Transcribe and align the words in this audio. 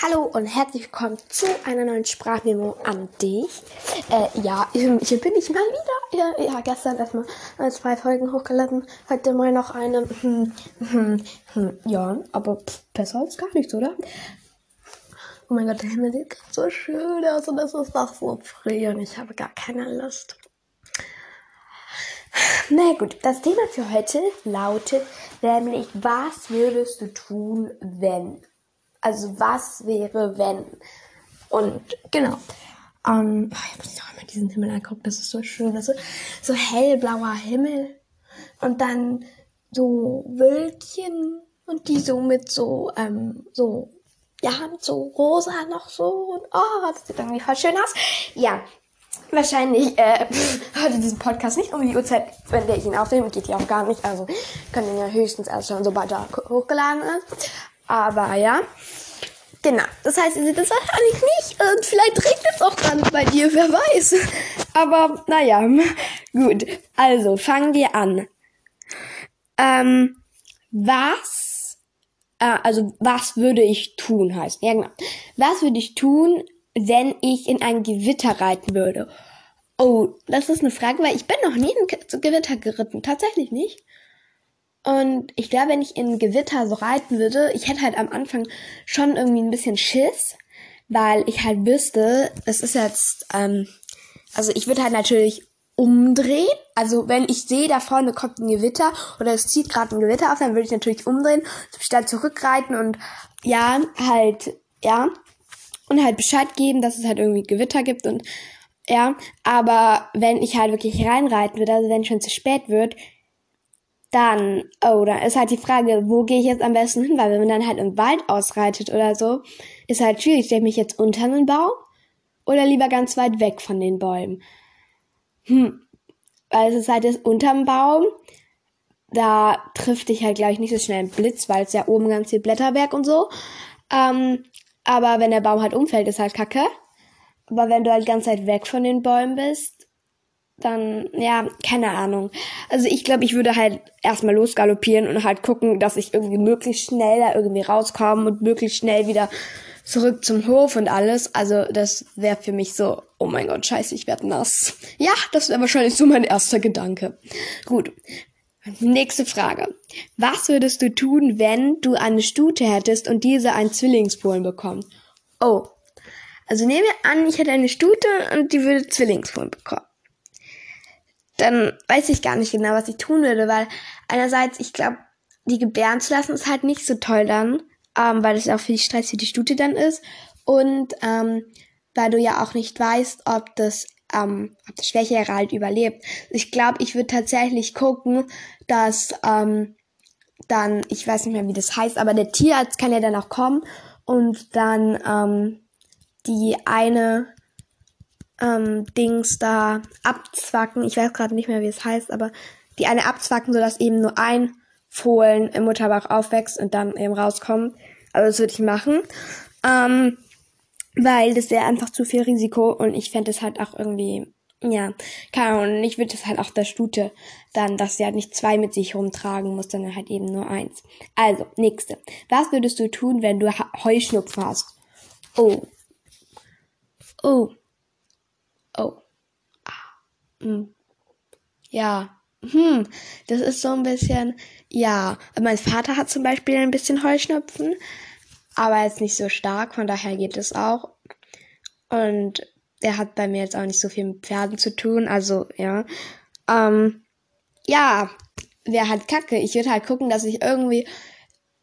Hallo 0.00 0.30
und 0.32 0.46
herzlich 0.46 0.84
willkommen 0.84 1.18
zu 1.28 1.46
einer 1.64 1.84
neuen 1.84 2.04
Sprachmemo 2.04 2.76
an 2.84 3.08
dich. 3.20 3.64
Äh, 4.08 4.40
ja, 4.42 4.68
hier 4.72 4.90
bin 4.90 5.34
ich 5.34 5.50
mal 5.50 5.58
wieder. 5.58 6.34
Ja, 6.38 6.44
ja 6.44 6.60
gestern 6.60 6.98
erstmal 6.98 7.26
zwei 7.72 7.96
Folgen 7.96 8.32
hochgeladen. 8.32 8.86
Heute 9.08 9.32
mal 9.32 9.50
noch 9.50 9.74
eine. 9.74 10.08
Hm, 10.20 10.52
hm, 10.78 11.24
hm, 11.52 11.80
ja, 11.84 12.16
aber 12.30 12.58
besser 12.94 13.22
als 13.22 13.36
gar 13.36 13.52
nichts, 13.54 13.74
oder? 13.74 13.96
Oh 15.50 15.54
mein 15.54 15.66
Gott, 15.66 15.82
der 15.82 15.90
Himmel 15.90 16.12
sieht 16.12 16.36
so 16.52 16.70
schön 16.70 17.24
aus 17.24 17.48
und 17.48 17.58
es 17.58 17.74
ist 17.74 17.92
doch 17.92 18.14
so 18.14 18.38
früh 18.44 18.86
und 18.86 19.00
ich 19.00 19.18
habe 19.18 19.34
gar 19.34 19.50
keine 19.56 20.00
Lust. 20.00 20.38
Na 22.70 22.92
gut, 22.96 23.16
das 23.22 23.42
Thema 23.42 23.66
für 23.72 23.90
heute 23.90 24.20
lautet 24.44 25.04
nämlich, 25.42 25.88
was 25.94 26.50
würdest 26.50 27.00
du 27.00 27.12
tun, 27.12 27.72
wenn? 27.80 28.44
Also 29.00 29.38
was 29.38 29.86
wäre, 29.86 30.36
wenn? 30.38 30.64
Und 31.48 31.82
genau. 32.10 32.38
Ähm, 33.06 33.50
ich 33.72 33.78
muss 33.78 33.94
doch 33.94 34.10
einmal 34.10 34.26
diesen 34.26 34.50
Himmel 34.50 34.70
angucken, 34.70 35.02
das 35.04 35.18
ist 35.18 35.30
so 35.30 35.42
schön. 35.42 35.74
Das 35.74 35.88
ist 35.88 36.00
so 36.42 36.54
hellblauer 36.54 37.34
Himmel. 37.34 38.00
Und 38.60 38.80
dann 38.80 39.24
so 39.70 40.24
Wölkchen 40.28 41.40
und 41.66 41.88
die 41.88 42.00
so 42.00 42.20
mit 42.20 42.50
so, 42.50 42.90
ähm, 42.96 43.46
so, 43.52 43.92
ja, 44.42 44.52
mit 44.70 44.82
so 44.82 45.02
rosa 45.16 45.64
noch 45.70 45.88
so. 45.88 46.08
Und 46.08 46.42
oh, 46.52 46.92
das 46.92 47.06
sieht 47.06 47.18
irgendwie 47.18 47.40
voll 47.40 47.56
schön 47.56 47.74
aus. 47.74 47.94
Ja, 48.34 48.62
wahrscheinlich 49.30 49.98
äh, 49.98 50.26
heute 50.82 50.98
diesen 50.98 51.18
Podcast 51.18 51.56
nicht 51.58 51.72
um 51.72 51.82
die 51.82 51.94
Uhrzeit, 51.94 52.32
wenn 52.48 52.66
der 52.66 52.76
ihn 52.76 52.96
aufnehme, 52.96 53.30
geht 53.30 53.48
ja 53.48 53.56
auch 53.56 53.66
gar 53.66 53.84
nicht. 53.84 54.04
Also 54.04 54.26
können 54.72 54.88
ihn 54.88 54.98
ja 54.98 55.06
höchstens 55.06 55.48
erst 55.48 55.68
schon, 55.68 55.84
sobald 55.84 56.10
er 56.10 56.26
hochgeladen 56.48 57.02
ist. 57.02 57.50
Aber 57.88 58.34
ja. 58.34 58.60
Genau. 59.62 59.82
Das 60.04 60.16
heißt, 60.16 60.36
ihr 60.36 60.44
seht 60.44 60.58
das 60.58 60.70
wahrscheinlich 60.70 61.14
nicht. 61.14 61.60
Und 61.60 61.84
vielleicht 61.84 62.16
regnet 62.24 62.54
es 62.54 62.62
auch 62.62 62.76
gar 62.76 62.94
nicht 62.94 63.10
bei 63.10 63.24
dir, 63.24 63.52
wer 63.52 63.68
weiß. 63.68 64.14
Aber 64.74 65.24
naja, 65.26 65.66
gut. 66.32 66.64
Also, 66.96 67.36
fangen 67.36 67.74
wir 67.74 67.94
an. 67.94 68.28
Ähm, 69.56 70.22
was, 70.70 71.78
äh, 72.38 72.58
also 72.62 72.94
was 73.00 73.36
würde 73.36 73.62
ich 73.62 73.96
tun, 73.96 74.36
heißt. 74.36 74.62
Ja, 74.62 74.74
genau. 74.74 74.88
Was 75.36 75.62
würde 75.62 75.78
ich 75.78 75.94
tun, 75.96 76.44
wenn 76.74 77.16
ich 77.20 77.48
in 77.48 77.62
ein 77.62 77.82
Gewitter 77.82 78.40
reiten 78.40 78.74
würde? 78.74 79.08
Oh, 79.78 80.14
das 80.26 80.48
ist 80.48 80.60
eine 80.60 80.70
Frage, 80.70 81.02
weil 81.02 81.16
ich 81.16 81.26
bin 81.26 81.36
noch 81.42 81.56
nie 81.56 81.72
in 81.72 82.20
Gewitter 82.20 82.56
geritten. 82.56 83.02
Tatsächlich 83.02 83.50
nicht. 83.50 83.84
Und 84.84 85.32
ich 85.36 85.50
glaube, 85.50 85.70
wenn 85.70 85.82
ich 85.82 85.96
in 85.96 86.18
Gewitter 86.18 86.66
so 86.66 86.74
reiten 86.74 87.18
würde, 87.18 87.50
ich 87.52 87.68
hätte 87.68 87.82
halt 87.82 87.98
am 87.98 88.08
Anfang 88.08 88.46
schon 88.86 89.16
irgendwie 89.16 89.42
ein 89.42 89.50
bisschen 89.50 89.76
Schiss, 89.76 90.36
weil 90.88 91.24
ich 91.26 91.44
halt 91.44 91.66
wüsste, 91.66 92.30
es 92.46 92.60
ist 92.60 92.74
jetzt, 92.74 93.26
ähm, 93.34 93.68
also 94.34 94.52
ich 94.54 94.66
würde 94.66 94.82
halt 94.82 94.92
natürlich 94.92 95.48
umdrehen. 95.74 96.48
Also 96.74 97.08
wenn 97.08 97.28
ich 97.28 97.44
sehe, 97.44 97.68
da 97.68 97.80
vorne 97.80 98.12
kommt 98.12 98.38
ein 98.38 98.48
Gewitter 98.48 98.92
oder 99.20 99.34
es 99.34 99.46
zieht 99.46 99.68
gerade 99.68 99.94
ein 99.94 100.00
Gewitter 100.00 100.32
auf, 100.32 100.38
dann 100.38 100.54
würde 100.54 100.66
ich 100.66 100.72
natürlich 100.72 101.06
umdrehen, 101.06 101.42
dann 101.90 102.06
zurückreiten 102.06 102.74
und 102.74 102.98
ja, 103.44 103.80
halt, 103.96 104.56
ja, 104.82 105.08
und 105.88 106.04
halt 106.04 106.16
Bescheid 106.16 106.54
geben, 106.56 106.82
dass 106.82 106.98
es 106.98 107.06
halt 107.06 107.18
irgendwie 107.18 107.42
Gewitter 107.42 107.82
gibt 107.82 108.06
und 108.06 108.22
ja, 108.88 109.16
aber 109.44 110.08
wenn 110.14 110.42
ich 110.42 110.56
halt 110.56 110.72
wirklich 110.72 111.04
reinreiten 111.06 111.58
würde, 111.58 111.74
also 111.74 111.88
wenn 111.90 112.00
es 112.00 112.08
schon 112.08 112.20
zu 112.20 112.30
spät 112.30 112.68
wird, 112.68 112.96
dann, 114.10 114.64
oh, 114.84 115.04
da 115.04 115.18
ist 115.18 115.36
halt 115.36 115.50
die 115.50 115.58
Frage, 115.58 116.04
wo 116.06 116.24
gehe 116.24 116.40
ich 116.40 116.46
jetzt 116.46 116.62
am 116.62 116.72
besten 116.72 117.02
hin? 117.04 117.18
Weil 117.18 117.30
wenn 117.30 117.40
man 117.40 117.48
dann 117.48 117.66
halt 117.66 117.78
im 117.78 117.98
Wald 117.98 118.22
ausreitet 118.28 118.90
oder 118.90 119.14
so, 119.14 119.42
ist 119.86 120.00
halt 120.00 120.22
schwierig. 120.22 120.46
Stelle 120.46 120.60
ich 120.60 120.64
mich 120.64 120.76
jetzt 120.76 120.98
unter 120.98 121.24
einen 121.24 121.46
Baum 121.46 121.70
oder 122.46 122.64
lieber 122.64 122.88
ganz 122.88 123.16
weit 123.16 123.38
weg 123.40 123.60
von 123.60 123.80
den 123.80 123.98
Bäumen? 123.98 124.42
Hm, 125.44 125.80
weil 126.50 126.72
es 126.72 126.80
ist 126.80 126.88
halt 126.88 127.04
jetzt 127.04 127.24
unterm 127.24 127.64
Baum. 127.66 128.06
Da 129.10 129.58
trifft 129.74 130.08
dich 130.08 130.22
halt, 130.24 130.36
glaube 130.36 130.52
ich, 130.52 130.58
nicht 130.58 130.72
so 130.72 130.78
schnell 130.78 131.00
ein 131.00 131.10
Blitz, 131.10 131.48
weil 131.48 131.64
es 131.64 131.72
ja 131.72 131.88
oben 131.88 132.08
ganz 132.08 132.30
viel 132.30 132.40
Blätterwerk 132.40 132.92
und 132.94 133.04
so. 133.04 133.28
Ähm, 133.90 134.44
aber 134.84 135.18
wenn 135.20 135.30
der 135.30 135.40
Baum 135.40 135.60
halt 135.60 135.74
umfällt, 135.74 136.08
ist 136.08 136.18
halt 136.18 136.34
kacke. 136.34 136.64
Aber 137.46 137.68
wenn 137.68 137.84
du 137.84 137.92
halt 137.92 138.06
ganz 138.06 138.26
weit 138.26 138.46
weg 138.46 138.66
von 138.66 138.84
den 138.84 139.02
Bäumen 139.02 139.36
bist, 139.36 139.77
dann, 140.60 141.08
ja, 141.12 141.48
keine 141.64 141.90
Ahnung. 141.90 142.30
Also 142.68 142.88
ich 142.88 143.04
glaube, 143.04 143.24
ich 143.24 143.34
würde 143.34 143.56
halt 143.56 143.80
erstmal 144.02 144.34
losgaloppieren 144.34 145.06
und 145.06 145.24
halt 145.24 145.42
gucken, 145.42 145.78
dass 145.78 145.96
ich 145.96 146.14
irgendwie 146.14 146.38
möglichst 146.38 146.86
schnell 146.86 147.20
da 147.20 147.34
irgendwie 147.34 147.62
rauskomme 147.62 148.30
und 148.30 148.42
möglichst 148.42 148.78
schnell 148.78 149.06
wieder 149.06 149.30
zurück 149.84 150.24
zum 150.24 150.46
Hof 150.46 150.76
und 150.76 150.88
alles. 150.88 151.34
Also 151.34 151.64
das 151.70 152.06
wäre 152.16 152.36
für 152.36 152.52
mich 152.52 152.74
so, 152.74 153.02
oh 153.18 153.26
mein 153.26 153.46
Gott, 153.46 153.66
scheiße, 153.66 153.94
ich 153.94 154.06
werde 154.06 154.28
nass. 154.28 154.76
Ja, 154.98 155.12
das 155.32 155.48
wäre 155.48 155.60
wahrscheinlich 155.60 155.94
so 155.94 156.06
mein 156.06 156.24
erster 156.24 156.58
Gedanke. 156.58 157.18
Gut. 157.64 157.92
Nächste 158.80 159.24
Frage. 159.24 159.74
Was 160.18 160.48
würdest 160.48 160.82
du 160.82 160.94
tun, 160.94 161.38
wenn 161.38 161.80
du 161.80 161.94
eine 161.94 162.20
Stute 162.20 162.64
hättest 162.64 163.08
und 163.08 163.24
diese 163.24 163.52
einen 163.52 163.72
Zwillingsfohlen 163.72 164.42
bekommt? 164.42 164.84
Oh. 165.40 165.68
Also 166.46 166.66
nehmen 166.66 166.82
wir 166.82 167.10
an, 167.10 167.26
ich 167.26 167.38
hätte 167.38 167.52
eine 167.52 167.68
Stute 167.68 168.08
und 168.34 168.52
die 168.52 168.62
würde 168.62 168.86
Zwillingsfohlen 168.88 169.50
bekommen 169.50 169.86
dann 171.38 171.72
weiß 171.88 172.10
ich 172.10 172.20
gar 172.22 172.36
nicht 172.36 172.52
genau, 172.52 172.72
was 172.72 172.88
ich 172.88 172.96
tun 172.96 173.22
würde, 173.22 173.48
weil 173.48 173.66
einerseits, 174.08 174.60
ich 174.60 174.72
glaube, 174.72 174.98
die 175.46 175.58
gebären 175.58 176.00
zu 176.00 176.12
lassen 176.12 176.32
ist 176.32 176.46
halt 176.46 176.64
nicht 176.64 176.84
so 176.84 176.96
toll 176.96 177.24
dann, 177.26 177.62
ähm, 177.96 178.22
weil 178.22 178.36
es 178.36 178.48
auch 178.48 178.60
viel 178.60 178.78
Stress 178.78 179.10
für 179.10 179.16
die 179.16 179.26
Stute 179.26 179.56
dann 179.56 179.72
ist 179.72 180.02
und 180.44 180.94
ähm, 181.02 181.44
weil 181.94 182.10
du 182.10 182.18
ja 182.18 182.42
auch 182.42 182.54
nicht 182.54 182.78
weißt, 182.78 183.22
ob 183.24 183.56
das 183.56 183.86
ähm, 184.14 184.56
ob 184.68 184.76
das 184.76 184.88
Schwächere 184.88 185.34
halt 185.34 185.52
überlebt. 185.52 186.04
Ich 186.30 186.50
glaube, 186.50 186.78
ich 186.80 186.94
würde 186.94 187.08
tatsächlich 187.08 187.74
gucken, 187.74 188.24
dass 188.66 189.14
ähm, 189.22 189.76
dann, 190.48 190.82
ich 190.88 191.06
weiß 191.06 191.26
nicht 191.26 191.34
mehr, 191.34 191.46
wie 191.46 191.52
das 191.52 191.76
heißt, 191.76 191.98
aber 191.98 192.14
der 192.14 192.32
Tierarzt 192.32 192.78
kann 192.78 192.92
ja 192.92 193.00
dann 193.00 193.16
auch 193.16 193.28
kommen 193.28 193.62
und 194.04 194.56
dann 194.56 194.98
ähm, 195.06 195.68
die 196.26 196.56
eine 196.64 197.34
ähm, 198.40 198.86
Dings 198.94 199.38
da 199.38 199.82
abzwacken. 200.02 200.84
Ich 200.84 200.96
weiß 200.96 201.12
gerade 201.12 201.34
nicht 201.34 201.48
mehr, 201.48 201.60
wie 201.60 201.66
es 201.68 201.84
heißt, 201.84 202.10
aber 202.12 202.30
die 202.78 202.86
eine 202.86 203.06
abzwacken, 203.06 203.52
sodass 203.52 203.80
eben 203.80 204.00
nur 204.00 204.18
ein 204.18 204.54
Fohlen 204.88 205.48
im 205.48 205.64
Mutterbauch 205.64 206.08
aufwächst 206.10 206.58
und 206.58 206.74
dann 206.74 206.96
eben 206.96 207.14
rauskommt. 207.14 207.74
Also 208.12 208.28
das 208.28 208.38
würde 208.38 208.52
ich 208.52 208.60
machen. 208.60 209.00
Ähm, 209.64 210.18
weil 210.94 211.34
das 211.34 211.50
wäre 211.50 211.64
einfach 211.64 211.90
zu 211.90 212.04
viel 212.04 212.22
Risiko 212.22 212.72
und 212.72 212.94
ich 212.94 213.10
fände 213.10 213.30
es 213.30 213.42
halt 213.42 213.60
auch 213.60 213.78
irgendwie, 213.78 214.26
ja, 214.62 214.92
keine 215.32 215.58
Ahnung, 215.58 215.84
ich 215.84 215.98
würde 215.98 216.14
es 216.14 216.26
halt 216.26 216.38
auch 216.38 216.50
der 216.50 216.64
Stute 216.64 217.12
dann, 217.52 217.76
dass 217.76 217.96
sie 217.96 218.04
halt 218.04 218.14
nicht 218.14 218.34
zwei 218.34 218.58
mit 218.58 218.74
sich 218.74 218.94
rumtragen 218.94 219.54
muss, 219.54 219.70
sondern 219.70 219.94
halt 219.94 220.10
eben 220.10 220.26
nur 220.26 220.48
eins. 220.48 220.82
Also, 221.14 221.46
nächste. 221.56 221.98
Was 222.28 222.50
würdest 222.52 222.78
du 222.80 222.90
tun, 222.90 223.22
wenn 223.22 223.38
du 223.38 223.50
Heuschnupfen 223.84 224.44
hast? 224.44 224.66
Oh. 225.36 225.62
Oh. 227.22 227.50
Oh. 228.78 229.02
Ah. 229.64 229.72
Hm. 230.40 230.74
Ja. 231.70 232.16
Hm. 232.42 232.86
Das 233.26 233.40
ist 233.40 233.60
so 233.60 233.72
ein 233.72 233.82
bisschen, 233.82 234.38
ja. 234.70 235.18
Mein 235.40 235.58
Vater 235.58 235.96
hat 235.96 236.08
zum 236.08 236.22
Beispiel 236.22 236.56
ein 236.56 236.70
bisschen 236.70 237.02
Heuschnupfen, 237.02 237.74
aber 238.54 238.84
jetzt 238.84 239.00
nicht 239.00 239.16
so 239.16 239.28
stark, 239.28 239.74
von 239.74 239.86
daher 239.86 240.16
geht 240.16 240.36
es 240.36 240.52
auch. 240.52 240.90
Und 241.88 242.46
er 242.80 242.96
hat 242.96 243.16
bei 243.16 243.26
mir 243.26 243.42
jetzt 243.42 243.56
auch 243.56 243.66
nicht 243.66 243.80
so 243.80 243.88
viel 243.88 244.04
mit 244.04 244.26
Pferden 244.26 244.56
zu 244.56 244.74
tun, 244.76 245.08
also 245.08 245.48
ja. 245.56 245.84
Ähm, 246.48 247.02
ja, 247.66 248.10
wäre 248.64 248.88
halt 248.88 249.08
kacke. 249.08 249.36
Ich 249.36 249.54
würde 249.54 249.70
halt 249.70 249.86
gucken, 249.86 250.08
dass 250.08 250.24
ich 250.24 250.42
irgendwie 250.42 250.86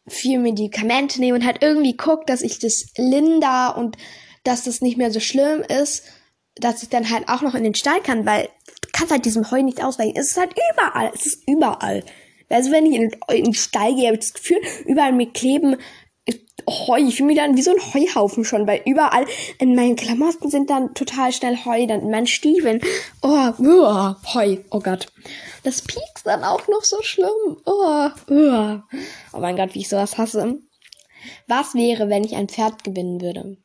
viel 0.08 0.40
Medikamente 0.40 1.20
nehme 1.20 1.38
und 1.38 1.46
halt 1.46 1.64
irgendwie 1.64 1.96
gucke, 1.96 2.26
dass 2.26 2.42
ich 2.42 2.60
das 2.60 2.88
linder 2.98 3.78
und 3.78 3.98
dass 4.44 4.64
das 4.64 4.82
nicht 4.82 4.98
mehr 4.98 5.12
so 5.12 5.20
schlimm 5.20 5.62
ist 5.62 6.04
dass 6.56 6.84
ich 6.84 6.90
dann 6.90 7.10
halt 7.10 7.28
auch 7.28 7.42
noch 7.42 7.56
in 7.56 7.64
den 7.64 7.76
Stall 7.76 8.02
kann, 8.02 8.26
weil 8.26 8.50
du 8.82 8.90
kannst 8.94 9.12
halt 9.12 9.26
diesem 9.26 9.50
Heu 9.52 9.62
nicht 9.62 9.84
ausweichen. 9.84 10.16
Es 10.16 10.32
ist 10.32 10.38
halt 10.38 10.54
überall. 10.74 11.12
Es 11.14 11.26
ist 11.26 11.48
überall. 11.48 12.04
Also 12.50 12.72
wenn 12.72 12.86
ich 12.86 12.96
in, 12.96 13.12
in 13.30 13.44
den 13.46 13.54
Stall 13.54 13.96
gehe, 13.96 14.08
habe 14.08 14.16
ich 14.16 14.22
das 14.22 14.34
Gefühl, 14.34 14.60
überall 14.86 15.12
mir 15.12 15.32
kleben 15.32 15.78
Heu. 16.68 16.98
Ich 16.98 17.18
fühle 17.18 17.28
mich 17.28 17.38
dann 17.38 17.56
wie 17.58 17.62
so 17.62 17.72
ein 17.72 17.94
Heuhaufen 17.94 18.44
schon, 18.44 18.66
weil 18.66 18.82
überall 18.86 19.26
in 19.60 19.76
meinen 19.76 19.96
Klamotten 19.96 20.50
sind 20.50 20.70
dann 20.70 20.96
total 20.96 21.32
schnell 21.32 21.64
Heu, 21.64 21.86
dann 21.86 22.02
in 22.02 22.10
meinen 22.10 22.28
Stiefeln. 22.28 22.82
Oh, 23.22 23.52
uh, 23.60 24.16
Heu. 24.34 24.58
Oh 24.72 24.80
Gott. 24.80 25.08
Das 25.64 25.82
piekst 25.82 26.26
dann 26.26 26.44
auch 26.44 26.68
noch 26.68 26.84
so 26.84 26.98
schlimm. 27.02 27.58
Oh, 27.66 28.10
uh. 28.30 28.80
oh 29.34 29.40
mein 29.40 29.56
Gott, 29.56 29.76
wie 29.76 29.82
ich 29.82 29.90
sowas 29.90 30.18
hasse. 30.18 30.60
Was 31.48 31.76
wäre, 31.76 32.10
wenn 32.10 32.24
ich 32.24 32.36
ein 32.36 32.50
Pferd 32.50 32.84
gewinnen 32.84 33.22
würde? 33.22 33.58